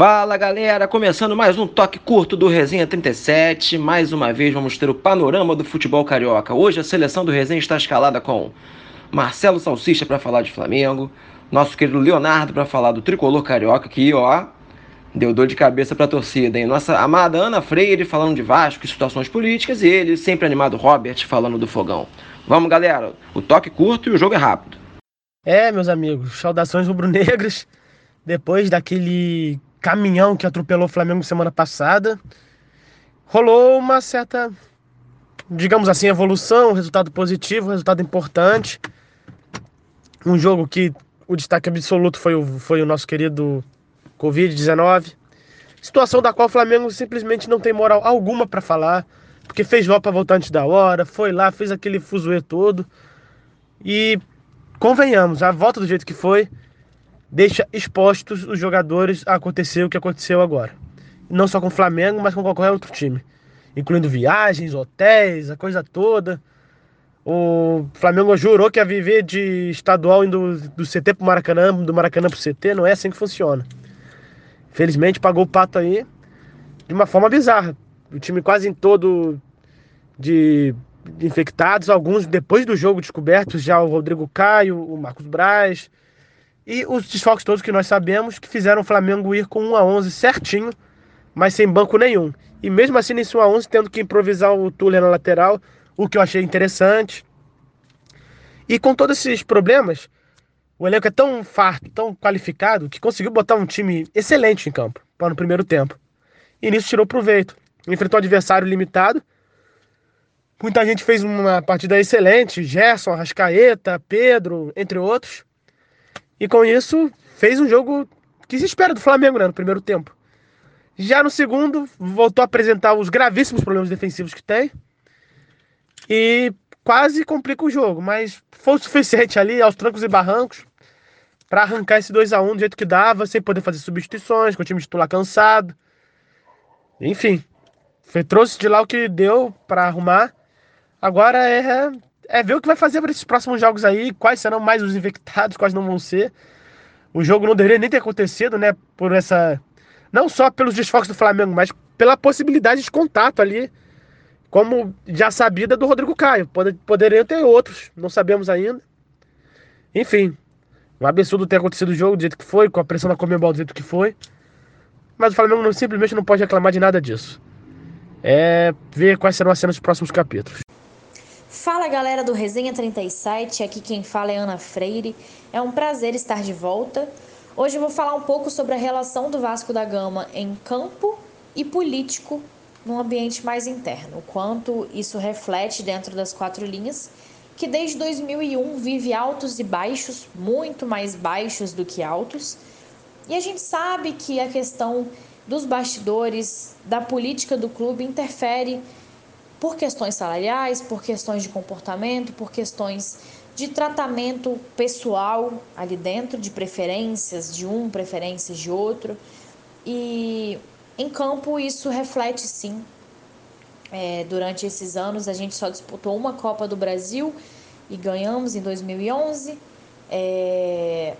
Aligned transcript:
Fala 0.00 0.38
galera, 0.38 0.88
começando 0.88 1.36
mais 1.36 1.58
um 1.58 1.66
toque 1.66 1.98
curto 1.98 2.34
do 2.34 2.48
Resenha 2.48 2.86
37. 2.86 3.76
Mais 3.76 4.14
uma 4.14 4.32
vez 4.32 4.54
vamos 4.54 4.78
ter 4.78 4.88
o 4.88 4.94
panorama 4.94 5.54
do 5.54 5.62
futebol 5.62 6.02
carioca. 6.06 6.54
Hoje 6.54 6.80
a 6.80 6.82
seleção 6.82 7.22
do 7.22 7.30
Resenha 7.30 7.58
está 7.58 7.76
escalada 7.76 8.18
com 8.18 8.50
Marcelo 9.12 9.60
Salsicha 9.60 10.06
para 10.06 10.18
falar 10.18 10.40
de 10.40 10.52
Flamengo, 10.52 11.12
nosso 11.52 11.76
querido 11.76 11.98
Leonardo 11.98 12.54
para 12.54 12.64
falar 12.64 12.92
do 12.92 13.02
tricolor 13.02 13.42
carioca, 13.42 13.90
que 13.90 14.14
ó, 14.14 14.46
deu 15.14 15.34
dor 15.34 15.46
de 15.46 15.54
cabeça 15.54 15.94
para 15.94 16.06
a 16.06 16.08
torcida, 16.08 16.58
hein? 16.58 16.64
Nossa 16.64 16.98
amada 16.98 17.36
Ana 17.36 17.60
Freire 17.60 18.06
falando 18.06 18.34
de 18.34 18.40
Vasco 18.40 18.86
e 18.86 18.88
situações 18.88 19.28
políticas, 19.28 19.82
e 19.82 19.88
ele, 19.88 20.16
sempre 20.16 20.46
animado 20.46 20.78
Robert, 20.78 21.26
falando 21.26 21.58
do 21.58 21.66
fogão. 21.66 22.06
Vamos 22.48 22.70
galera, 22.70 23.12
o 23.34 23.42
toque 23.42 23.68
curto 23.68 24.08
e 24.08 24.12
o 24.12 24.16
jogo 24.16 24.34
é 24.34 24.38
rápido. 24.38 24.78
É, 25.44 25.70
meus 25.70 25.90
amigos, 25.90 26.40
saudações 26.40 26.88
rubro-negras. 26.88 27.68
Depois 28.24 28.70
daquele 28.70 29.60
caminhão 29.80 30.36
que 30.36 30.46
atropelou 30.46 30.84
o 30.84 30.88
Flamengo 30.88 31.22
semana 31.24 31.50
passada, 31.50 32.18
rolou 33.24 33.78
uma 33.78 34.00
certa, 34.00 34.50
digamos 35.50 35.88
assim, 35.88 36.08
evolução, 36.08 36.72
resultado 36.72 37.10
positivo, 37.10 37.70
resultado 37.70 38.02
importante. 38.02 38.78
Um 40.24 40.38
jogo 40.38 40.68
que 40.68 40.92
o 41.26 41.34
destaque 41.34 41.68
absoluto 41.68 42.18
foi 42.18 42.34
o, 42.34 42.44
foi 42.58 42.82
o 42.82 42.86
nosso 42.86 43.06
querido 43.06 43.64
Covid-19. 44.18 45.14
Situação 45.80 46.20
da 46.20 46.32
qual 46.32 46.46
o 46.46 46.50
Flamengo 46.50 46.90
simplesmente 46.90 47.48
não 47.48 47.58
tem 47.58 47.72
moral 47.72 48.02
alguma 48.04 48.46
para 48.46 48.60
falar, 48.60 49.06
porque 49.44 49.64
fez 49.64 49.86
volta 49.86 50.02
para 50.02 50.12
voltar 50.12 50.34
antes 50.34 50.50
da 50.50 50.66
hora, 50.66 51.06
foi 51.06 51.32
lá, 51.32 51.50
fez 51.50 51.70
aquele 51.70 51.98
fuzuê 51.98 52.42
todo. 52.42 52.84
E 53.82 54.18
convenhamos, 54.78 55.42
a 55.42 55.50
volta 55.50 55.80
do 55.80 55.86
jeito 55.86 56.04
que 56.04 56.12
foi 56.12 56.48
deixa 57.30 57.66
expostos 57.72 58.44
os 58.44 58.58
jogadores 58.58 59.22
a 59.26 59.34
acontecer 59.34 59.84
o 59.84 59.88
que 59.88 59.96
aconteceu 59.96 60.40
agora. 60.40 60.72
Não 61.28 61.46
só 61.46 61.60
com 61.60 61.68
o 61.68 61.70
Flamengo, 61.70 62.20
mas 62.20 62.34
com 62.34 62.42
qualquer 62.42 62.70
outro 62.70 62.90
time. 62.92 63.22
Incluindo 63.76 64.08
viagens, 64.08 64.74
hotéis, 64.74 65.50
a 65.50 65.56
coisa 65.56 65.82
toda. 65.84 66.40
O 67.24 67.86
Flamengo 67.94 68.36
jurou 68.36 68.70
que 68.70 68.80
ia 68.80 68.84
viver 68.84 69.22
de 69.22 69.70
estadual 69.70 70.24
indo 70.24 70.58
do 70.70 70.84
CT 70.84 71.14
pro 71.14 71.26
Maracanã, 71.26 71.72
do 71.72 71.94
Maracanã 71.94 72.28
pro 72.28 72.38
CT, 72.38 72.74
não 72.74 72.86
é 72.86 72.92
assim 72.92 73.10
que 73.10 73.16
funciona. 73.16 73.64
Felizmente 74.72 75.20
pagou 75.20 75.44
o 75.44 75.46
pato 75.46 75.78
aí 75.78 76.04
de 76.88 76.94
uma 76.94 77.06
forma 77.06 77.28
bizarra. 77.28 77.76
O 78.12 78.18
time 78.18 78.42
quase 78.42 78.68
em 78.68 78.74
todo 78.74 79.40
de 80.18 80.74
infectados, 81.20 81.88
alguns 81.88 82.26
depois 82.26 82.66
do 82.66 82.76
jogo 82.76 83.00
descobertos, 83.00 83.62
já 83.62 83.80
o 83.80 83.88
Rodrigo 83.88 84.28
Caio, 84.32 84.82
o 84.82 84.96
Marcos 85.00 85.26
Braz, 85.26 85.90
e 86.72 86.86
os 86.86 87.08
desfalques 87.08 87.42
todos 87.42 87.60
que 87.60 87.72
nós 87.72 87.88
sabemos 87.88 88.38
que 88.38 88.46
fizeram 88.46 88.82
o 88.82 88.84
Flamengo 88.84 89.34
ir 89.34 89.44
com 89.48 89.60
1 89.60 89.76
a 89.76 89.84
11 89.84 90.08
certinho, 90.12 90.70
mas 91.34 91.52
sem 91.52 91.66
banco 91.66 91.98
nenhum. 91.98 92.32
E 92.62 92.70
mesmo 92.70 92.96
assim, 92.96 93.12
nesse 93.12 93.36
1 93.36 93.40
a 93.40 93.48
11 93.48 93.68
tendo 93.68 93.90
que 93.90 94.00
improvisar 94.00 94.54
o 94.54 94.70
Tuller 94.70 95.00
na 95.00 95.08
lateral, 95.08 95.60
o 95.96 96.08
que 96.08 96.16
eu 96.16 96.22
achei 96.22 96.40
interessante. 96.40 97.24
E 98.68 98.78
com 98.78 98.94
todos 98.94 99.18
esses 99.18 99.42
problemas, 99.42 100.08
o 100.78 100.86
elenco 100.86 101.08
é 101.08 101.10
tão 101.10 101.42
farto, 101.42 101.90
tão 101.90 102.14
qualificado, 102.14 102.88
que 102.88 103.00
conseguiu 103.00 103.32
botar 103.32 103.56
um 103.56 103.66
time 103.66 104.06
excelente 104.14 104.68
em 104.68 104.72
campo 104.72 105.00
para 105.18 105.30
no 105.30 105.34
primeiro 105.34 105.64
tempo. 105.64 105.98
E 106.62 106.70
nisso 106.70 106.86
tirou 106.86 107.04
proveito. 107.04 107.56
Enfrentou 107.88 108.16
um 108.16 108.22
adversário 108.22 108.68
limitado. 108.68 109.20
Muita 110.62 110.86
gente 110.86 111.02
fez 111.02 111.24
uma 111.24 111.60
partida 111.60 111.98
excelente, 111.98 112.62
Gerson, 112.62 113.10
Arrascaeta, 113.10 114.00
Pedro, 114.08 114.72
entre 114.76 115.00
outros. 115.00 115.49
E 116.40 116.48
com 116.48 116.64
isso, 116.64 117.12
fez 117.36 117.60
um 117.60 117.68
jogo 117.68 118.08
que 118.48 118.58
se 118.58 118.64
espera 118.64 118.94
do 118.94 119.00
Flamengo 119.00 119.38
né, 119.38 119.46
no 119.46 119.52
primeiro 119.52 119.80
tempo. 119.80 120.16
Já 120.98 121.22
no 121.22 121.30
segundo, 121.30 121.88
voltou 121.98 122.42
a 122.42 122.46
apresentar 122.46 122.94
os 122.94 123.10
gravíssimos 123.10 123.62
problemas 123.62 123.90
defensivos 123.90 124.34
que 124.34 124.42
tem. 124.42 124.72
E 126.08 126.52
quase 126.82 127.24
complica 127.24 127.64
o 127.64 127.70
jogo, 127.70 128.00
mas 128.02 128.42
foi 128.50 128.74
o 128.74 128.78
suficiente 128.78 129.38
ali, 129.38 129.60
aos 129.60 129.76
trancos 129.76 130.02
e 130.02 130.08
barrancos, 130.08 130.64
para 131.48 131.62
arrancar 131.62 131.98
esse 131.98 132.12
2 132.12 132.32
a 132.32 132.40
1 132.40 132.54
do 132.54 132.58
jeito 132.58 132.76
que 132.76 132.84
dava, 132.84 133.26
sem 133.26 133.40
poder 133.40 133.60
fazer 133.60 133.78
substituições, 133.78 134.56
com 134.56 134.62
o 134.62 134.64
time 134.64 134.80
titular 134.80 135.08
cansado. 135.08 135.76
Enfim, 137.00 137.44
foi, 138.02 138.24
trouxe 138.24 138.58
de 138.58 138.68
lá 138.68 138.80
o 138.80 138.86
que 138.86 139.08
deu 139.08 139.54
para 139.68 139.86
arrumar. 139.86 140.34
Agora 141.00 141.38
é 141.38 141.90
é 142.32 142.44
ver 142.44 142.54
o 142.54 142.60
que 142.60 142.68
vai 142.68 142.76
fazer 142.76 143.00
para 143.02 143.10
esses 143.10 143.24
próximos 143.24 143.60
jogos 143.60 143.84
aí, 143.84 144.12
quais 144.14 144.40
serão 144.40 144.60
mais 144.60 144.82
os 144.82 144.94
infectados, 144.94 145.56
quais 145.56 145.74
não 145.74 145.84
vão 145.84 145.98
ser. 145.98 146.32
O 147.12 147.24
jogo 147.24 147.44
não 147.44 147.56
deveria 147.56 147.78
nem 147.78 147.90
ter 147.90 147.96
acontecido, 147.96 148.56
né? 148.56 148.72
Por 148.96 149.12
essa. 149.12 149.60
Não 150.12 150.28
só 150.28 150.48
pelos 150.48 150.74
desfalques 150.74 151.08
do 151.08 151.14
Flamengo, 151.14 151.52
mas 151.52 151.72
pela 151.98 152.16
possibilidade 152.16 152.82
de 152.82 152.90
contato 152.90 153.42
ali, 153.42 153.70
como 154.48 154.94
já 155.08 155.30
sabida 155.30 155.76
do 155.76 155.86
Rodrigo 155.86 156.14
Caio. 156.14 156.48
poderiam 156.86 157.24
ter 157.24 157.44
outros, 157.44 157.90
não 157.96 158.08
sabemos 158.08 158.48
ainda. 158.48 158.80
Enfim, 159.92 160.36
um 161.00 161.06
absurdo 161.08 161.48
ter 161.48 161.56
acontecido 161.56 161.88
o 161.88 161.94
jogo 161.94 162.16
do 162.16 162.20
jeito 162.20 162.38
que 162.38 162.44
foi, 162.44 162.70
com 162.70 162.78
a 162.78 162.84
pressão 162.84 163.10
da 163.10 163.16
Comembol 163.16 163.52
do 163.52 163.56
jeito 163.56 163.74
que 163.74 163.82
foi. 163.82 164.14
Mas 165.18 165.32
o 165.32 165.36
Flamengo 165.36 165.62
não, 165.62 165.72
simplesmente 165.72 166.14
não 166.14 166.24
pode 166.24 166.42
reclamar 166.42 166.70
de 166.70 166.78
nada 166.78 167.00
disso. 167.00 167.42
É 168.22 168.72
ver 168.94 169.18
quais 169.18 169.34
serão 169.34 169.50
as 169.50 169.58
cenas 169.58 169.74
dos 169.74 169.80
próximos 169.80 170.12
capítulos. 170.12 170.60
Fala 171.62 171.88
galera 171.88 172.24
do 172.24 172.32
Resenha 172.32 172.72
37, 172.72 173.62
aqui 173.62 173.82
quem 173.82 174.02
fala 174.02 174.32
é 174.32 174.36
Ana 174.38 174.56
Freire. 174.56 175.14
É 175.52 175.60
um 175.60 175.70
prazer 175.70 176.14
estar 176.14 176.42
de 176.42 176.54
volta. 176.54 177.06
Hoje 177.54 177.76
eu 177.76 177.82
vou 177.82 177.90
falar 177.90 178.14
um 178.14 178.22
pouco 178.22 178.50
sobre 178.50 178.72
a 178.72 178.78
relação 178.78 179.30
do 179.30 179.38
Vasco 179.38 179.70
da 179.70 179.84
Gama 179.84 180.26
em 180.32 180.54
campo 180.64 181.18
e 181.54 181.62
político 181.62 182.42
num 182.82 182.98
ambiente 182.98 183.44
mais 183.44 183.66
interno, 183.66 184.20
o 184.20 184.22
quanto 184.22 184.88
isso 184.94 185.18
reflete 185.18 185.82
dentro 185.82 186.16
das 186.16 186.32
quatro 186.32 186.64
linhas, 186.64 187.10
que 187.58 187.66
desde 187.66 187.98
2001 187.98 188.76
vive 188.78 189.12
altos 189.12 189.58
e 189.58 189.62
baixos, 189.62 190.28
muito 190.34 190.86
mais 190.86 191.14
baixos 191.14 191.74
do 191.74 191.84
que 191.84 192.02
altos. 192.02 192.56
E 193.28 193.34
a 193.34 193.40
gente 193.40 193.60
sabe 193.60 194.12
que 194.12 194.40
a 194.40 194.48
questão 194.48 195.06
dos 195.46 195.66
bastidores, 195.66 196.74
da 196.86 197.02
política 197.02 197.54
do 197.54 197.68
clube 197.68 198.02
interfere 198.02 198.80
por 199.60 199.76
questões 199.76 200.14
salariais, 200.14 200.80
por 200.80 201.02
questões 201.02 201.42
de 201.42 201.50
comportamento, 201.50 202.32
por 202.32 202.50
questões 202.50 203.18
de 203.54 203.68
tratamento 203.68 204.58
pessoal 204.74 205.52
ali 205.76 205.96
dentro, 205.96 206.40
de 206.40 206.50
preferências 206.50 207.54
de 207.54 207.66
um, 207.66 207.90
preferências 207.90 208.58
de 208.58 208.70
outro. 208.70 209.16
E 209.84 210.58
em 210.96 211.10
campo 211.10 211.60
isso 211.60 211.90
reflete 211.90 212.40
sim. 212.40 212.82
É, 213.92 214.24
durante 214.28 214.64
esses 214.64 214.96
anos 214.96 215.28
a 215.28 215.32
gente 215.32 215.54
só 215.54 215.68
disputou 215.68 216.16
uma 216.16 216.32
Copa 216.32 216.66
do 216.66 216.76
Brasil 216.76 217.34
e 217.90 217.96
ganhamos 217.96 218.54
em 218.54 218.60
2011. 218.62 219.58
É, 220.10 221.16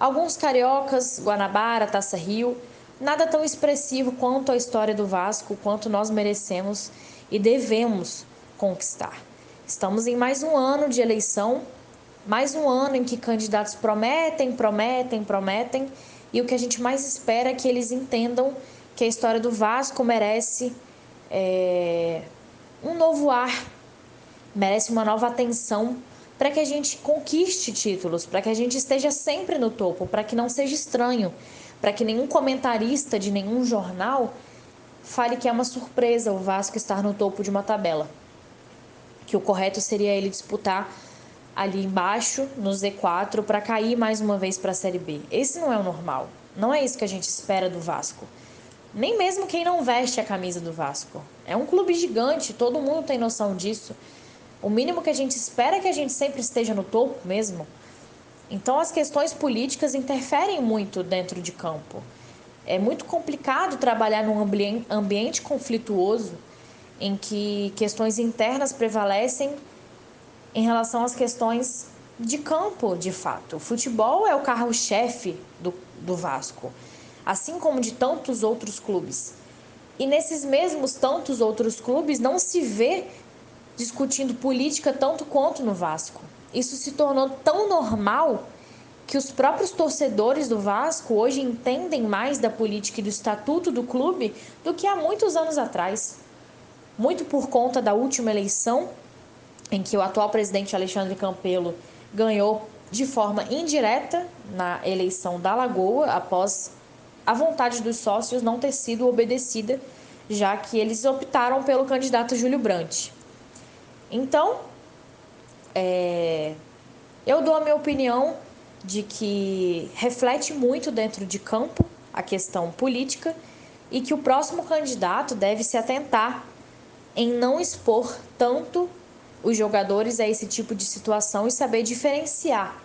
alguns 0.00 0.36
cariocas, 0.36 1.20
Guanabara, 1.22 1.86
Taça 1.86 2.16
Rio, 2.16 2.56
nada 3.00 3.26
tão 3.26 3.44
expressivo 3.44 4.12
quanto 4.12 4.50
a 4.50 4.56
história 4.56 4.94
do 4.94 5.06
Vasco, 5.06 5.56
quanto 5.62 5.88
nós 5.88 6.10
merecemos 6.10 6.90
e 7.30 7.38
devemos 7.38 8.24
conquistar. 8.56 9.16
Estamos 9.66 10.06
em 10.06 10.16
mais 10.16 10.42
um 10.42 10.56
ano 10.56 10.88
de 10.88 11.00
eleição, 11.00 11.62
mais 12.26 12.54
um 12.54 12.68
ano 12.68 12.96
em 12.96 13.04
que 13.04 13.16
candidatos 13.16 13.74
prometem, 13.74 14.52
prometem, 14.52 15.22
prometem, 15.22 15.88
e 16.32 16.40
o 16.40 16.44
que 16.44 16.54
a 16.54 16.58
gente 16.58 16.80
mais 16.80 17.06
espera 17.06 17.50
é 17.50 17.54
que 17.54 17.68
eles 17.68 17.90
entendam 17.90 18.54
que 18.96 19.04
a 19.04 19.06
história 19.06 19.40
do 19.40 19.50
Vasco 19.50 20.02
merece 20.02 20.72
é, 21.30 22.22
um 22.82 22.94
novo 22.94 23.30
ar, 23.30 23.66
merece 24.54 24.90
uma 24.90 25.04
nova 25.04 25.26
atenção 25.26 25.96
para 26.38 26.50
que 26.50 26.60
a 26.60 26.64
gente 26.64 26.98
conquiste 26.98 27.72
títulos, 27.72 28.24
para 28.24 28.40
que 28.40 28.48
a 28.48 28.54
gente 28.54 28.76
esteja 28.76 29.10
sempre 29.10 29.58
no 29.58 29.70
topo, 29.70 30.06
para 30.06 30.22
que 30.22 30.36
não 30.36 30.48
seja 30.48 30.74
estranho, 30.74 31.34
para 31.80 31.92
que 31.92 32.04
nenhum 32.04 32.26
comentarista 32.26 33.18
de 33.18 33.30
nenhum 33.30 33.64
jornal 33.64 34.34
fale 35.08 35.36
que 35.36 35.48
é 35.48 35.52
uma 35.52 35.64
surpresa 35.64 36.30
o 36.32 36.38
Vasco 36.38 36.76
estar 36.76 37.02
no 37.02 37.14
topo 37.14 37.42
de 37.42 37.48
uma 37.48 37.62
tabela. 37.62 38.08
Que 39.26 39.36
o 39.36 39.40
correto 39.40 39.80
seria 39.80 40.14
ele 40.14 40.28
disputar 40.28 40.92
ali 41.56 41.84
embaixo, 41.84 42.46
no 42.56 42.70
Z4, 42.70 43.42
para 43.42 43.60
cair 43.60 43.96
mais 43.96 44.20
uma 44.20 44.38
vez 44.38 44.58
para 44.58 44.70
a 44.70 44.74
Série 44.74 44.98
B. 44.98 45.20
Esse 45.30 45.58
não 45.58 45.72
é 45.72 45.78
o 45.78 45.82
normal. 45.82 46.28
Não 46.54 46.72
é 46.72 46.84
isso 46.84 46.98
que 46.98 47.04
a 47.04 47.08
gente 47.08 47.24
espera 47.24 47.70
do 47.70 47.80
Vasco. 47.80 48.26
Nem 48.94 49.16
mesmo 49.16 49.46
quem 49.46 49.64
não 49.64 49.82
veste 49.82 50.20
a 50.20 50.24
camisa 50.24 50.60
do 50.60 50.72
Vasco. 50.72 51.22
É 51.46 51.56
um 51.56 51.64
clube 51.64 51.94
gigante, 51.94 52.52
todo 52.52 52.80
mundo 52.80 53.06
tem 53.06 53.18
noção 53.18 53.56
disso. 53.56 53.96
O 54.60 54.68
mínimo 54.68 55.02
que 55.02 55.10
a 55.10 55.14
gente 55.14 55.32
espera 55.32 55.76
é 55.76 55.80
que 55.80 55.88
a 55.88 55.92
gente 55.92 56.12
sempre 56.12 56.40
esteja 56.40 56.74
no 56.74 56.84
topo 56.84 57.26
mesmo. 57.26 57.66
Então 58.50 58.78
as 58.78 58.92
questões 58.92 59.32
políticas 59.32 59.94
interferem 59.94 60.60
muito 60.60 61.02
dentro 61.02 61.40
de 61.40 61.52
campo. 61.52 62.02
É 62.70 62.78
muito 62.78 63.06
complicado 63.06 63.78
trabalhar 63.78 64.24
num 64.24 64.38
ambiente 64.90 65.40
conflituoso 65.40 66.34
em 67.00 67.16
que 67.16 67.72
questões 67.74 68.18
internas 68.18 68.74
prevalecem 68.74 69.56
em 70.54 70.64
relação 70.64 71.02
às 71.02 71.14
questões 71.14 71.86
de 72.20 72.36
campo, 72.36 72.94
de 72.94 73.10
fato. 73.10 73.56
O 73.56 73.58
futebol 73.58 74.26
é 74.26 74.34
o 74.34 74.42
carro-chefe 74.42 75.34
do, 75.58 75.72
do 76.02 76.14
Vasco. 76.14 76.70
assim 77.24 77.58
como 77.58 77.80
de 77.80 77.92
tantos 77.92 78.42
outros 78.42 78.78
clubes. 78.78 79.32
E 79.98 80.06
nesses 80.06 80.44
mesmos 80.44 80.92
tantos 80.92 81.40
outros 81.40 81.80
clubes 81.80 82.18
não 82.18 82.38
se 82.38 82.60
vê 82.60 83.06
discutindo 83.78 84.34
política 84.34 84.92
tanto 84.92 85.24
quanto 85.24 85.62
no 85.62 85.72
Vasco. 85.72 86.20
Isso 86.52 86.76
se 86.76 86.92
tornou 86.92 87.30
tão 87.30 87.66
normal 87.66 88.46
que 89.08 89.16
os 89.16 89.30
próprios 89.30 89.70
torcedores 89.70 90.48
do 90.48 90.58
Vasco 90.58 91.14
hoje 91.14 91.40
entendem 91.40 92.02
mais 92.02 92.38
da 92.38 92.50
política 92.50 93.00
e 93.00 93.02
do 93.02 93.08
estatuto 93.08 93.72
do 93.72 93.82
clube 93.82 94.34
do 94.62 94.74
que 94.74 94.86
há 94.86 94.94
muitos 94.94 95.34
anos 95.34 95.56
atrás. 95.56 96.18
Muito 96.98 97.24
por 97.24 97.48
conta 97.48 97.80
da 97.80 97.94
última 97.94 98.30
eleição, 98.30 98.90
em 99.72 99.82
que 99.82 99.96
o 99.96 100.02
atual 100.02 100.28
presidente 100.28 100.76
Alexandre 100.76 101.14
Campelo 101.14 101.74
ganhou 102.12 102.68
de 102.90 103.06
forma 103.06 103.44
indireta 103.44 104.26
na 104.54 104.86
eleição 104.86 105.40
da 105.40 105.54
Lagoa, 105.54 106.12
após 106.12 106.72
a 107.26 107.32
vontade 107.32 107.80
dos 107.80 107.96
sócios 107.96 108.42
não 108.42 108.58
ter 108.58 108.72
sido 108.72 109.08
obedecida, 109.08 109.80
já 110.28 110.54
que 110.54 110.78
eles 110.78 111.06
optaram 111.06 111.62
pelo 111.62 111.86
candidato 111.86 112.36
Júlio 112.36 112.58
Brandt. 112.58 113.10
Então, 114.10 114.58
é, 115.74 116.52
eu 117.26 117.40
dou 117.40 117.54
a 117.54 117.60
minha 117.60 117.74
opinião 117.74 118.36
de 118.84 119.02
que 119.02 119.90
reflete 119.94 120.52
muito 120.52 120.90
dentro 120.90 121.26
de 121.26 121.38
campo 121.38 121.84
a 122.12 122.22
questão 122.22 122.70
política 122.70 123.34
e 123.90 124.00
que 124.00 124.14
o 124.14 124.18
próximo 124.18 124.64
candidato 124.64 125.34
deve 125.34 125.64
se 125.64 125.76
atentar 125.76 126.44
em 127.16 127.32
não 127.32 127.60
expor 127.60 128.16
tanto 128.36 128.88
os 129.42 129.56
jogadores 129.56 130.20
a 130.20 130.28
esse 130.28 130.46
tipo 130.46 130.74
de 130.74 130.84
situação 130.84 131.46
e 131.46 131.50
saber 131.50 131.82
diferenciar 131.82 132.76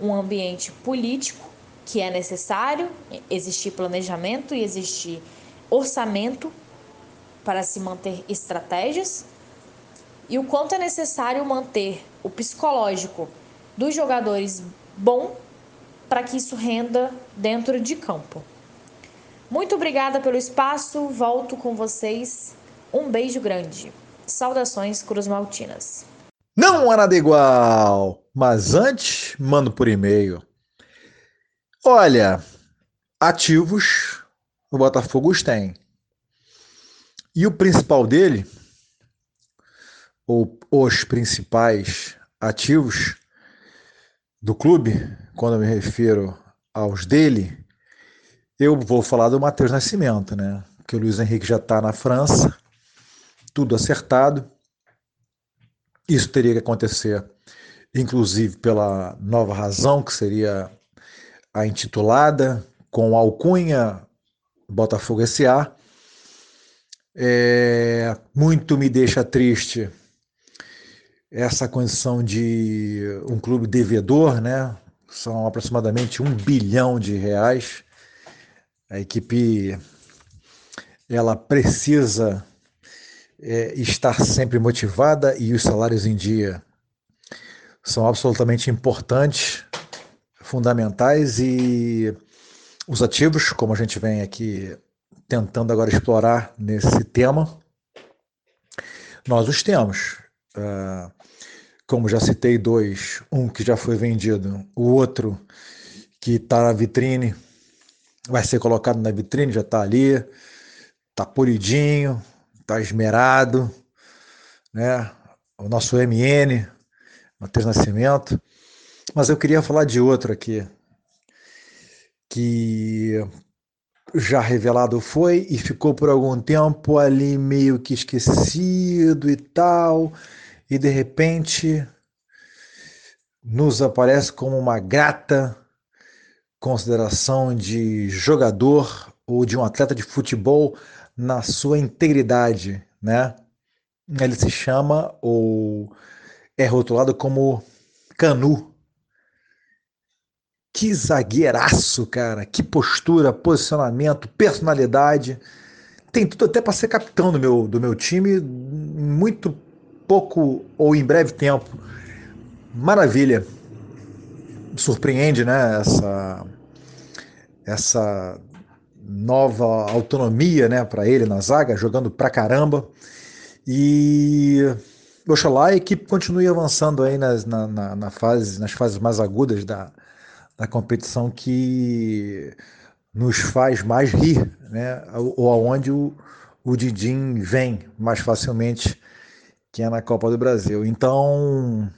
um 0.00 0.14
ambiente 0.14 0.72
político 0.72 1.48
que 1.84 2.00
é 2.00 2.10
necessário 2.10 2.88
existir 3.28 3.72
planejamento 3.72 4.54
e 4.54 4.62
existir 4.62 5.22
orçamento 5.68 6.52
para 7.44 7.62
se 7.62 7.80
manter 7.80 8.24
estratégias 8.28 9.24
e 10.28 10.38
o 10.38 10.44
quanto 10.44 10.74
é 10.74 10.78
necessário 10.78 11.44
manter 11.44 12.04
o 12.22 12.30
psicológico 12.30 13.28
dos 13.76 13.94
jogadores 13.94 14.62
bom 15.00 15.34
para 16.08 16.22
que 16.22 16.36
isso 16.36 16.54
renda 16.54 17.10
dentro 17.36 17.80
de 17.80 17.96
campo. 17.96 18.44
Muito 19.50 19.74
obrigada 19.74 20.20
pelo 20.20 20.36
espaço, 20.36 21.08
volto 21.08 21.56
com 21.56 21.74
vocês. 21.74 22.54
Um 22.92 23.10
beijo 23.10 23.40
grande. 23.40 23.92
Saudações 24.26 25.02
Cruz 25.02 25.26
Maltinas. 25.26 26.04
Não 26.56 26.90
há 26.90 26.96
nada 26.98 27.16
igual, 27.16 28.22
mas 28.34 28.74
antes 28.74 29.34
mando 29.38 29.72
por 29.72 29.88
e-mail. 29.88 30.42
Olha, 31.84 32.44
ativos 33.18 34.22
o 34.70 34.76
Botafogo 34.76 35.32
tem. 35.42 35.74
E 37.34 37.46
o 37.46 37.52
principal 37.52 38.06
dele, 38.06 38.44
ou 40.26 40.58
os 40.70 41.04
principais 41.04 42.16
ativos 42.40 43.19
do 44.40 44.54
clube, 44.54 44.92
quando 45.36 45.54
eu 45.54 45.60
me 45.60 45.66
refiro 45.66 46.36
aos 46.72 47.04
dele, 47.04 47.58
eu 48.58 48.78
vou 48.78 49.02
falar 49.02 49.28
do 49.28 49.38
Matheus 49.38 49.70
Nascimento, 49.70 50.34
né? 50.34 50.64
Que 50.86 50.96
o 50.96 50.98
Luiz 50.98 51.18
Henrique 51.18 51.46
já 51.46 51.56
está 51.56 51.80
na 51.80 51.92
França, 51.92 52.56
tudo 53.52 53.74
acertado. 53.74 54.50
Isso 56.08 56.28
teria 56.28 56.52
que 56.52 56.58
acontecer, 56.58 57.24
inclusive 57.94 58.56
pela 58.56 59.16
nova 59.20 59.54
razão, 59.54 60.02
que 60.02 60.12
seria 60.12 60.70
a 61.52 61.66
intitulada, 61.66 62.64
com 62.90 63.16
alcunha 63.16 64.02
Botafogo 64.68 65.26
SA. 65.26 65.74
É, 67.14 68.16
muito 68.34 68.78
me 68.78 68.88
deixa 68.88 69.22
triste 69.22 69.90
essa 71.30 71.68
condição 71.68 72.22
de 72.22 73.22
um 73.28 73.38
clube 73.38 73.66
devedor, 73.66 74.40
né? 74.40 74.76
São 75.08 75.46
aproximadamente 75.46 76.22
um 76.22 76.34
bilhão 76.34 76.98
de 76.98 77.14
reais. 77.14 77.84
A 78.90 78.98
equipe 78.98 79.78
ela 81.08 81.36
precisa 81.36 82.44
é, 83.40 83.74
estar 83.74 84.20
sempre 84.20 84.58
motivada 84.58 85.36
e 85.38 85.52
os 85.52 85.62
salários 85.62 86.06
em 86.06 86.14
dia 86.14 86.62
são 87.82 88.06
absolutamente 88.06 88.70
importantes, 88.70 89.64
fundamentais 90.40 91.38
e 91.38 92.14
os 92.86 93.02
ativos, 93.02 93.50
como 93.50 93.72
a 93.72 93.76
gente 93.76 93.98
vem 93.98 94.20
aqui 94.20 94.76
tentando 95.28 95.72
agora 95.72 95.90
explorar 95.90 96.52
nesse 96.58 97.04
tema, 97.04 97.58
nós 99.26 99.48
os 99.48 99.62
temos. 99.62 100.18
Uh, 100.56 101.19
como 101.90 102.08
já 102.08 102.20
citei, 102.20 102.56
dois. 102.56 103.20
Um 103.32 103.48
que 103.48 103.64
já 103.64 103.76
foi 103.76 103.96
vendido, 103.96 104.64
o 104.76 104.92
outro 104.92 105.36
que 106.20 106.36
está 106.36 106.62
na 106.62 106.72
vitrine, 106.72 107.34
vai 108.28 108.44
ser 108.44 108.60
colocado 108.60 109.00
na 109.00 109.10
vitrine, 109.10 109.50
já 109.50 109.62
está 109.62 109.80
ali, 109.80 110.24
está 111.10 111.26
polidinho, 111.26 112.22
está 112.60 112.80
esmerado, 112.80 113.68
né? 114.72 115.10
O 115.58 115.68
nosso 115.68 115.96
MN, 115.96 116.64
Matheus 117.40 117.66
Nascimento. 117.66 118.40
Mas 119.12 119.28
eu 119.28 119.36
queria 119.36 119.60
falar 119.60 119.84
de 119.84 120.00
outro 120.00 120.32
aqui, 120.32 120.64
que 122.28 123.18
já 124.14 124.38
revelado 124.40 125.00
foi 125.00 125.44
e 125.50 125.58
ficou 125.58 125.92
por 125.92 126.08
algum 126.08 126.40
tempo 126.40 126.98
ali 126.98 127.36
meio 127.36 127.80
que 127.80 127.94
esquecido 127.94 129.28
e 129.28 129.34
tal 129.34 130.12
e 130.70 130.78
de 130.78 130.88
repente 130.88 131.86
nos 133.42 133.82
aparece 133.82 134.32
como 134.32 134.56
uma 134.56 134.78
grata 134.78 135.56
consideração 136.60 137.54
de 137.54 138.08
jogador 138.08 139.12
ou 139.26 139.44
de 139.44 139.56
um 139.56 139.64
atleta 139.64 139.94
de 139.94 140.02
futebol 140.02 140.76
na 141.16 141.42
sua 141.42 141.78
integridade, 141.78 142.84
né? 143.02 143.34
Ele 144.20 144.36
se 144.36 144.50
chama 144.50 145.14
ou 145.20 145.92
é 146.56 146.66
rotulado 146.66 147.14
como 147.14 147.62
Canu. 148.16 148.74
Que 150.72 150.94
zagueiraço, 150.94 152.06
cara! 152.06 152.46
Que 152.46 152.62
postura, 152.62 153.32
posicionamento, 153.32 154.28
personalidade. 154.28 155.38
Tem 156.12 156.26
tudo 156.26 156.44
até 156.44 156.60
para 156.60 156.72
ser 156.72 156.88
capitão 156.88 157.32
do 157.32 157.40
meu, 157.40 157.66
do 157.66 157.80
meu 157.80 157.94
time. 157.94 158.40
Muito 158.40 159.56
pouco 160.10 160.64
ou 160.76 160.96
em 160.96 161.04
breve 161.04 161.32
tempo. 161.32 161.70
Maravilha. 162.74 163.46
Surpreende, 164.76 165.44
né? 165.44 165.78
Essa, 165.80 166.46
essa 167.64 168.40
nova 169.00 169.88
autonomia, 169.88 170.68
né, 170.68 170.84
para 170.84 171.06
ele 171.08 171.26
na 171.26 171.40
zaga, 171.40 171.76
jogando 171.76 172.10
pra 172.10 172.28
caramba. 172.28 172.88
E 173.64 174.58
oxalá 175.28 175.68
a 175.68 175.76
equipe 175.76 176.08
continue 176.08 176.48
avançando 176.48 177.04
aí 177.04 177.16
nas, 177.16 177.44
na, 177.44 177.68
na, 177.68 177.94
na 177.94 178.10
fase, 178.10 178.58
nas 178.58 178.72
fases 178.72 178.98
mais 178.98 179.20
agudas 179.20 179.64
da, 179.64 179.92
da 180.58 180.66
competição 180.66 181.30
que 181.30 182.52
nos 183.14 183.38
faz 183.38 183.80
mais 183.84 184.10
rir, 184.10 184.58
né? 184.70 185.04
Ou 185.36 185.52
aonde 185.52 185.92
o, 185.92 186.12
o 186.64 186.76
Didim 186.76 187.34
vem 187.34 187.80
mais 187.96 188.18
facilmente 188.18 188.98
que 189.72 189.82
é 189.82 189.88
na 189.88 190.02
Copa 190.02 190.30
do 190.30 190.38
Brasil. 190.38 190.84
Então, 190.84 191.90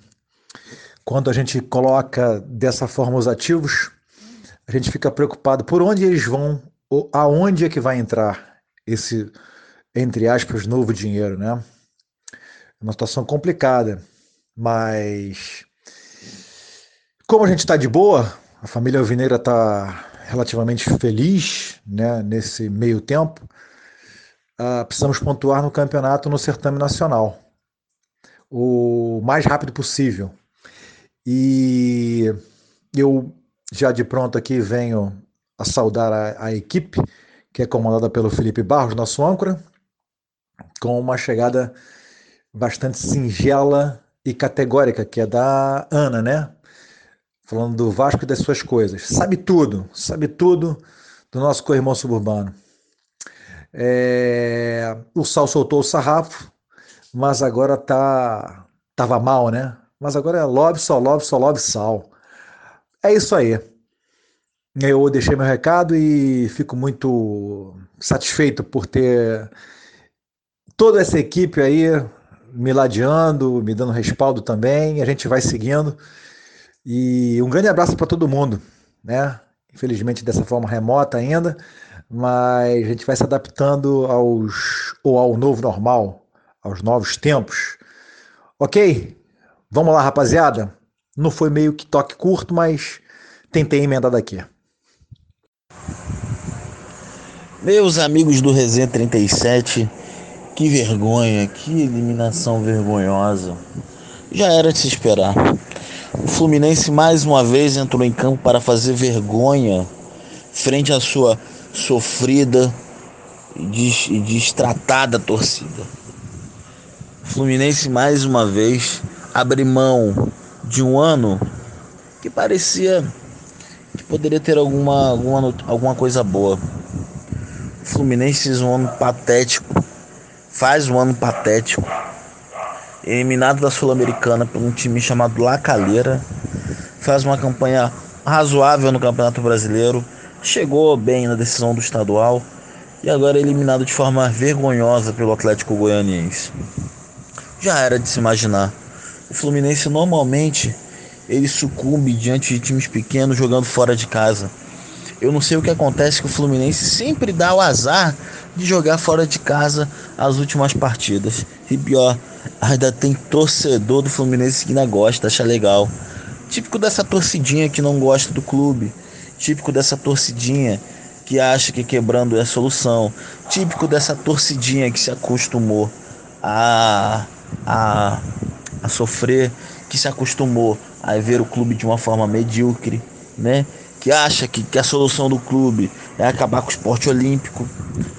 quando 1.04 1.30
a 1.30 1.32
gente 1.32 1.60
coloca 1.60 2.40
dessa 2.40 2.86
forma 2.86 3.16
os 3.16 3.26
ativos, 3.26 3.90
a 4.66 4.72
gente 4.72 4.90
fica 4.90 5.10
preocupado 5.10 5.64
por 5.64 5.82
onde 5.82 6.04
eles 6.04 6.24
vão, 6.24 6.62
ou 6.88 7.10
aonde 7.12 7.64
é 7.64 7.68
que 7.68 7.80
vai 7.80 7.98
entrar 7.98 8.58
esse, 8.86 9.30
entre 9.94 10.28
aspas, 10.28 10.66
novo 10.66 10.92
dinheiro, 10.92 11.38
né? 11.38 11.62
É 12.80 12.84
uma 12.84 12.92
situação 12.92 13.24
complicada, 13.24 14.02
mas 14.56 15.64
como 17.26 17.44
a 17.44 17.48
gente 17.48 17.60
está 17.60 17.76
de 17.76 17.88
boa, 17.88 18.32
a 18.60 18.66
família 18.66 19.00
alvineira 19.00 19.36
está 19.36 20.10
relativamente 20.26 20.84
feliz 20.98 21.80
né, 21.86 22.22
nesse 22.22 22.68
meio 22.68 23.00
tempo, 23.00 23.42
uh, 24.60 24.84
precisamos 24.86 25.18
pontuar 25.18 25.62
no 25.62 25.70
campeonato 25.70 26.28
no 26.28 26.38
certame 26.38 26.78
nacional 26.78 27.42
o 28.52 29.22
mais 29.24 29.46
rápido 29.46 29.72
possível. 29.72 30.30
E 31.26 32.26
eu 32.94 33.34
já 33.72 33.90
de 33.90 34.04
pronto 34.04 34.36
aqui 34.36 34.60
venho 34.60 35.16
a 35.58 35.64
saudar 35.64 36.12
a, 36.12 36.46
a 36.46 36.54
equipe, 36.54 37.00
que 37.50 37.62
é 37.62 37.66
comandada 37.66 38.10
pelo 38.10 38.28
Felipe 38.28 38.62
Barros, 38.62 38.94
nosso 38.94 39.24
âncora, 39.24 39.62
com 40.80 41.00
uma 41.00 41.16
chegada 41.16 41.72
bastante 42.52 42.98
singela 42.98 44.04
e 44.24 44.34
categórica, 44.34 45.04
que 45.04 45.22
é 45.22 45.26
da 45.26 45.88
Ana, 45.90 46.20
né? 46.20 46.50
Falando 47.46 47.76
do 47.76 47.90
Vasco 47.90 48.24
e 48.24 48.26
das 48.26 48.40
suas 48.40 48.62
coisas. 48.62 49.02
Sabe 49.08 49.38
tudo, 49.38 49.88
sabe 49.94 50.28
tudo 50.28 50.76
do 51.30 51.40
nosso 51.40 51.64
co-irmão 51.64 51.94
suburbano. 51.94 52.54
É, 53.72 54.94
o 55.14 55.24
Sal 55.24 55.46
soltou 55.46 55.80
o 55.80 55.84
sarrafo, 55.84 56.51
mas 57.12 57.42
agora 57.42 57.76
tá 57.76 58.66
tava 58.96 59.18
mal, 59.20 59.50
né? 59.50 59.76
Mas 60.00 60.16
agora 60.16 60.38
é 60.38 60.44
lobby, 60.44 60.78
só 60.80 60.98
lobby, 60.98 61.24
só 61.24 61.38
lobby, 61.38 61.60
sal. 61.60 62.10
É 63.02 63.12
isso 63.12 63.34
aí. 63.34 63.58
Eu 64.80 65.08
deixei 65.10 65.36
meu 65.36 65.46
recado 65.46 65.94
e 65.94 66.48
fico 66.48 66.74
muito 66.76 67.74
satisfeito 68.00 68.64
por 68.64 68.86
ter 68.86 69.50
toda 70.76 71.00
essa 71.00 71.18
equipe 71.18 71.60
aí 71.60 71.84
me 72.52 72.72
ladeando, 72.72 73.62
me 73.62 73.74
dando 73.74 73.92
respaldo 73.92 74.40
também. 74.42 75.02
A 75.02 75.06
gente 75.06 75.28
vai 75.28 75.40
seguindo. 75.40 75.96
E 76.84 77.40
um 77.42 77.50
grande 77.50 77.68
abraço 77.68 77.96
para 77.96 78.06
todo 78.06 78.28
mundo, 78.28 78.60
né? 79.04 79.40
Infelizmente 79.72 80.24
dessa 80.24 80.44
forma 80.44 80.68
remota 80.68 81.18
ainda, 81.18 81.56
mas 82.10 82.84
a 82.84 82.88
gente 82.88 83.06
vai 83.06 83.16
se 83.16 83.22
adaptando 83.22 84.06
aos 84.06 84.94
ou 85.02 85.18
ao 85.18 85.36
novo 85.36 85.62
normal, 85.62 86.21
aos 86.62 86.82
novos 86.82 87.16
tempos. 87.16 87.76
Ok? 88.58 89.16
Vamos 89.70 89.92
lá, 89.92 90.02
rapaziada. 90.02 90.72
Não 91.16 91.30
foi 91.30 91.50
meio 91.50 91.72
que 91.72 91.84
toque 91.84 92.14
curto, 92.14 92.54
mas 92.54 93.00
tentei 93.50 93.82
emendar 93.82 94.10
daqui. 94.10 94.42
Meus 97.62 97.98
amigos 97.98 98.40
do 98.40 98.52
Resenha 98.52 98.88
37, 98.88 99.88
que 100.56 100.68
vergonha, 100.68 101.46
que 101.46 101.70
eliminação 101.70 102.62
vergonhosa. 102.62 103.56
Já 104.30 104.52
era 104.52 104.72
de 104.72 104.78
se 104.78 104.88
esperar. 104.88 105.34
O 106.22 106.28
Fluminense 106.28 106.90
mais 106.90 107.24
uma 107.24 107.44
vez 107.44 107.76
entrou 107.76 108.02
em 108.04 108.12
campo 108.12 108.42
para 108.42 108.60
fazer 108.60 108.94
vergonha 108.94 109.86
frente 110.52 110.92
à 110.92 111.00
sua 111.00 111.38
sofrida 111.72 112.72
e 113.56 114.20
destratada 114.20 115.18
torcida. 115.18 116.01
Fluminense 117.24 117.88
mais 117.88 118.24
uma 118.24 118.44
vez 118.44 119.02
abre 119.32 119.64
mão 119.64 120.28
de 120.64 120.82
um 120.82 120.98
ano 120.98 121.40
que 122.20 122.28
parecia 122.28 123.04
que 123.96 124.02
poderia 124.04 124.40
ter 124.40 124.58
alguma, 124.58 125.10
alguma, 125.10 125.54
alguma 125.66 125.94
coisa 125.94 126.22
boa. 126.22 126.58
Fluminense 127.84 128.44
fez 128.44 128.60
um 128.60 128.74
ano 128.74 128.88
patético, 128.98 129.82
faz 130.50 130.88
um 130.88 130.98
ano 130.98 131.14
patético 131.14 131.82
eliminado 133.04 133.60
da 133.60 133.70
Sul-Americana 133.70 134.44
por 134.44 134.60
um 134.60 134.70
time 134.70 135.00
chamado 135.00 135.42
La 135.42 135.58
Calera, 135.58 136.20
faz 137.00 137.24
uma 137.24 137.38
campanha 137.38 137.92
razoável 138.24 138.92
no 138.92 139.00
Campeonato 139.00 139.40
Brasileiro, 139.40 140.04
chegou 140.42 140.96
bem 140.96 141.26
na 141.26 141.34
decisão 141.34 141.74
do 141.74 141.80
estadual 141.80 142.42
e 143.02 143.10
agora 143.10 143.38
é 143.38 143.40
eliminado 143.40 143.84
de 143.84 143.92
forma 143.92 144.28
vergonhosa 144.28 145.12
pelo 145.12 145.32
Atlético 145.32 145.74
Goianiense. 145.74 146.52
Já 147.62 147.78
era 147.78 147.96
de 147.96 148.08
se 148.08 148.18
imaginar. 148.18 148.72
O 149.30 149.34
Fluminense 149.34 149.88
normalmente 149.88 150.74
ele 151.28 151.46
sucumbe 151.46 152.12
diante 152.12 152.54
de 152.54 152.58
times 152.58 152.88
pequenos 152.88 153.36
jogando 153.36 153.64
fora 153.64 153.94
de 153.94 154.08
casa. 154.08 154.50
Eu 155.20 155.30
não 155.30 155.40
sei 155.40 155.56
o 155.56 155.62
que 155.62 155.70
acontece 155.70 156.20
que 156.20 156.26
o 156.26 156.28
Fluminense 156.28 156.84
sempre 156.84 157.32
dá 157.32 157.54
o 157.54 157.60
azar 157.60 158.16
de 158.56 158.64
jogar 158.64 158.98
fora 158.98 159.24
de 159.24 159.38
casa 159.38 159.88
as 160.18 160.38
últimas 160.38 160.72
partidas. 160.72 161.46
E 161.70 161.78
pior, 161.78 162.18
ainda 162.60 162.90
tem 162.90 163.14
torcedor 163.14 164.02
do 164.02 164.10
Fluminense 164.10 164.64
que 164.64 164.72
ainda 164.72 164.84
gosta, 164.84 165.28
acha 165.28 165.44
legal. 165.44 165.88
Típico 166.50 166.80
dessa 166.80 167.04
torcidinha 167.04 167.68
que 167.68 167.80
não 167.80 168.00
gosta 168.00 168.34
do 168.34 168.42
clube. 168.42 168.92
Típico 169.38 169.70
dessa 169.70 169.96
torcidinha 169.96 170.80
que 171.24 171.38
acha 171.38 171.70
que 171.70 171.84
quebrando 171.84 172.36
é 172.36 172.40
a 172.40 172.44
solução. 172.44 173.14
Típico 173.48 173.86
dessa 173.86 174.16
torcidinha 174.16 174.90
que 174.90 174.98
se 174.98 175.12
acostumou 175.12 175.88
a, 176.42 177.24
a, 177.66 178.20
a 178.82 178.88
sofrer, 178.88 179.50
que 179.88 179.98
se 179.98 180.08
acostumou 180.08 180.78
a 181.02 181.16
ver 181.18 181.40
o 181.40 181.44
clube 181.44 181.74
de 181.74 181.84
uma 181.84 181.98
forma 181.98 182.26
medíocre, 182.26 183.02
né? 183.36 183.66
que 184.02 184.10
acha 184.10 184.48
que, 184.48 184.64
que 184.64 184.80
a 184.80 184.82
solução 184.82 185.28
do 185.28 185.38
clube 185.38 185.88
é 186.18 186.26
acabar 186.26 186.60
com 186.60 186.66
o 186.66 186.70
esporte 186.72 187.08
olímpico. 187.08 187.68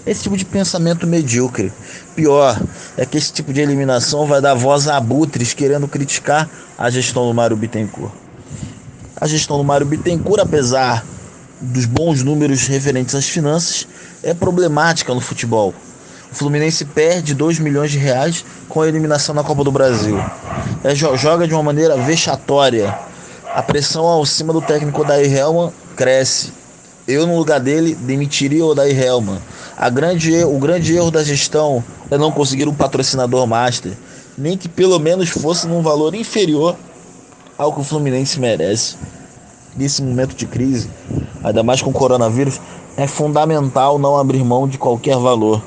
Esse 0.07 0.23
tipo 0.23 0.37
de 0.37 0.45
pensamento 0.45 1.05
medíocre. 1.05 1.73
Pior 2.15 2.57
é 2.95 3.05
que 3.05 3.17
esse 3.17 3.33
tipo 3.33 3.51
de 3.51 3.59
eliminação 3.59 4.25
vai 4.25 4.39
dar 4.39 4.53
voz 4.53 4.87
a 4.87 4.95
abutres 4.95 5.53
querendo 5.53 5.85
criticar 5.85 6.49
a 6.77 6.89
gestão 6.89 7.27
do 7.27 7.33
Mário 7.33 7.57
Bittencourt. 7.57 8.13
A 9.19 9.27
gestão 9.27 9.57
do 9.57 9.63
Mário 9.65 9.85
Bittencourt, 9.85 10.39
apesar 10.39 11.05
dos 11.59 11.85
bons 11.85 12.23
números 12.23 12.65
referentes 12.65 13.13
às 13.13 13.27
finanças, 13.27 13.85
é 14.23 14.33
problemática 14.33 15.13
no 15.13 15.19
futebol. 15.19 15.73
O 16.33 16.35
Fluminense 16.35 16.83
perde 16.83 17.35
2 17.35 17.59
milhões 17.59 17.91
de 17.91 17.99
reais 17.99 18.43
com 18.67 18.81
a 18.81 18.87
eliminação 18.87 19.35
na 19.35 19.43
Copa 19.43 19.63
do 19.63 19.71
Brasil. 19.71 20.17
É, 20.83 20.95
joga 20.95 21.47
de 21.47 21.53
uma 21.53 21.61
maneira 21.61 21.95
vexatória 21.95 22.97
a 23.53 23.61
pressão 23.61 24.07
ao 24.07 24.25
cima 24.25 24.51
do 24.51 24.59
técnico 24.59 25.01
Odair 25.01 25.31
Helman 25.31 25.71
cresce. 25.95 26.51
Eu, 27.07 27.27
no 27.27 27.37
lugar 27.37 27.59
dele, 27.59 27.93
demitiria 27.93 28.65
o 28.65 28.69
Odair 28.69 28.99
Helman. 28.99 29.37
A 29.77 29.91
grande, 29.91 30.43
o 30.43 30.57
grande 30.57 30.95
erro 30.95 31.11
da 31.11 31.23
gestão 31.23 31.83
é 32.09 32.17
não 32.17 32.31
conseguir 32.31 32.67
um 32.67 32.73
patrocinador 32.73 33.45
master, 33.45 33.93
nem 34.35 34.57
que 34.57 34.67
pelo 34.67 34.97
menos 34.97 35.29
fosse 35.29 35.67
num 35.67 35.83
valor 35.83 36.15
inferior 36.15 36.75
ao 37.55 37.71
que 37.71 37.81
o 37.81 37.83
Fluminense 37.83 38.39
merece. 38.39 38.95
Nesse 39.77 40.01
momento 40.01 40.35
de 40.35 40.47
crise, 40.47 40.89
ainda 41.43 41.61
mais 41.61 41.79
com 41.79 41.91
o 41.91 41.93
coronavírus, 41.93 42.59
é 42.97 43.05
fundamental 43.05 43.99
não 43.99 44.17
abrir 44.17 44.43
mão 44.43 44.67
de 44.67 44.79
qualquer 44.79 45.17
valor. 45.17 45.61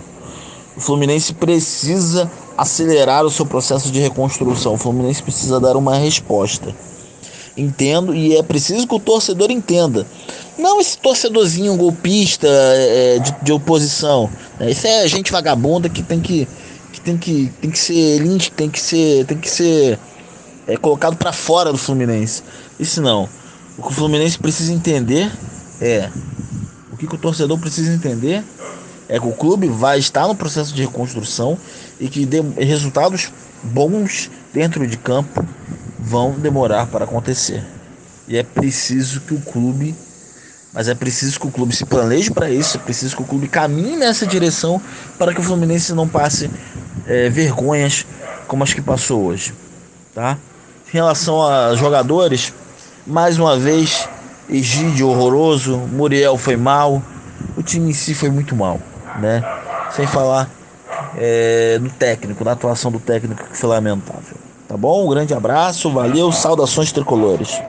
O 0.77 0.81
Fluminense 0.81 1.33
precisa 1.33 2.31
acelerar 2.57 3.25
o 3.25 3.31
seu 3.31 3.47
processo 3.47 3.91
de 3.91 3.99
reconstrução. 4.01 4.75
O 4.75 4.79
Fluminense 4.79 5.23
precisa 5.23 5.59
dar 5.59 5.77
uma 5.77 5.97
resposta. 5.97 6.75
Entendo 7.57 8.15
e 8.15 8.37
é 8.37 8.43
preciso 8.43 8.87
que 8.87 8.95
o 8.95 9.01
torcedor 9.01 9.51
entenda. 9.51 10.07
Não 10.59 10.79
esse 10.79 10.99
torcedorzinho 10.99 11.75
golpista 11.77 12.47
é, 12.49 13.19
de, 13.19 13.35
de, 13.43 13.53
oposição. 13.53 14.31
Né? 14.61 14.71
Isso 14.71 14.87
é 14.87 15.09
gente 15.09 15.33
vagabunda 15.33 15.89
que 15.89 16.03
tem 16.03 16.21
que, 16.21 16.47
que 16.93 17.01
tem 17.01 17.17
que 17.17 17.53
tem 17.61 17.71
que 17.71 17.79
ser 17.79 18.19
lynch, 18.19 18.51
tem 18.53 18.69
que 18.69 18.79
ser 18.79 19.25
tem 19.25 19.39
que 19.39 19.49
ser 19.49 19.99
é, 20.67 20.77
colocado 20.77 21.17
para 21.17 21.33
fora 21.33 21.73
do 21.73 21.79
Fluminense. 21.79 22.43
Isso 22.79 23.01
não. 23.01 23.27
O 23.79 23.83
que 23.83 23.89
o 23.89 23.93
Fluminense 23.93 24.39
precisa 24.39 24.73
entender 24.73 25.33
é 25.81 26.11
o 26.93 26.97
que, 26.97 27.07
que 27.07 27.15
o 27.15 27.19
torcedor 27.19 27.59
precisa 27.59 27.93
entender 27.93 28.45
é 29.09 29.19
que 29.19 29.27
o 29.27 29.33
clube 29.33 29.69
vai 29.69 29.99
estar 29.99 30.27
no 30.27 30.35
processo 30.35 30.75
de 30.75 30.83
reconstrução 30.83 31.59
e 32.01 32.09
que 32.09 32.29
resultados 32.59 33.31
bons 33.63 34.31
dentro 34.53 34.87
de 34.87 34.97
campo 34.97 35.45
vão 35.99 36.33
demorar 36.33 36.87
para 36.87 37.05
acontecer. 37.05 37.65
E 38.29 38.37
é 38.37 38.43
preciso 38.43 39.21
que 39.21 39.35
o 39.35 39.41
clube, 39.41 39.95
mas 40.73 40.89
é 40.89 40.95
preciso 40.95 41.39
que 41.39 41.47
o 41.47 41.51
clube 41.51 41.75
se 41.75 41.85
planeje 41.85 42.31
para 42.31 42.51
isso, 42.51 42.77
é 42.77 42.81
preciso 42.81 43.17
que 43.17 43.23
o 43.23 43.27
clube 43.27 43.49
caminhe 43.49 43.97
nessa 43.97 44.27
direção 44.27 44.81
para 45.19 45.33
que 45.33 45.41
o 45.41 45.43
Fluminense 45.43 45.93
não 45.93 46.09
passe 46.09 46.51
é, 47.07 47.29
vergonhas 47.29 48.05
como 48.47 48.63
as 48.63 48.73
que 48.73 48.81
passou 48.81 49.25
hoje, 49.25 49.55
tá? 50.15 50.39
Em 50.89 50.93
relação 50.93 51.43
a 51.43 51.75
jogadores, 51.75 52.53
mais 53.07 53.39
uma 53.39 53.59
vez, 53.59 54.09
Egídio 54.49 55.09
horroroso, 55.09 55.77
Muriel 55.77 56.39
foi 56.39 56.57
mal, 56.57 57.03
o 57.57 57.63
time 57.63 57.91
em 57.91 57.93
si 57.93 58.15
foi 58.15 58.31
muito 58.31 58.55
mal, 58.55 58.81
né? 59.21 59.43
Sem 59.91 60.07
falar 60.07 60.51
é, 61.17 61.79
do 61.79 61.91
técnico, 61.91 62.45
da 62.45 62.53
atuação 62.53 62.91
do 62.91 63.01
técnico 63.01 63.45
que 63.45 63.57
foi 63.57 63.69
lamentável. 63.69 64.37
Tá 64.69 64.77
bom? 64.77 65.07
Um 65.07 65.11
grande 65.11 65.33
abraço, 65.33 65.91
valeu, 65.91 66.33
saudações 66.33 66.91
tricolores. 66.91 67.61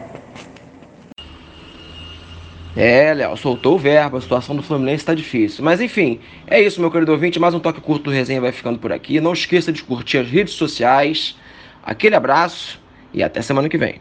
É, 2.75 3.11
Léo, 3.11 3.35
soltou 3.37 3.75
o 3.75 3.79
verbo, 3.79 4.17
a 4.17 4.21
situação 4.21 4.55
do 4.55 4.61
Fluminense 4.61 4.97
está 4.97 5.15
difícil. 5.15 5.63
Mas 5.63 5.81
enfim, 5.81 6.19
é 6.45 6.61
isso, 6.61 6.79
meu 6.79 6.91
querido 6.91 7.11
ouvinte. 7.11 7.39
Mais 7.39 7.55
um 7.55 7.59
toque 7.59 7.81
curto 7.81 8.03
do 8.03 8.11
resenha 8.11 8.39
vai 8.39 8.51
ficando 8.51 8.77
por 8.77 8.91
aqui. 8.91 9.19
Não 9.19 9.33
esqueça 9.33 9.71
de 9.71 9.83
curtir 9.83 10.19
as 10.19 10.29
redes 10.29 10.53
sociais. 10.53 11.35
Aquele 11.83 12.15
abraço 12.15 12.79
e 13.11 13.23
até 13.23 13.41
semana 13.41 13.67
que 13.67 13.79
vem. 13.79 13.99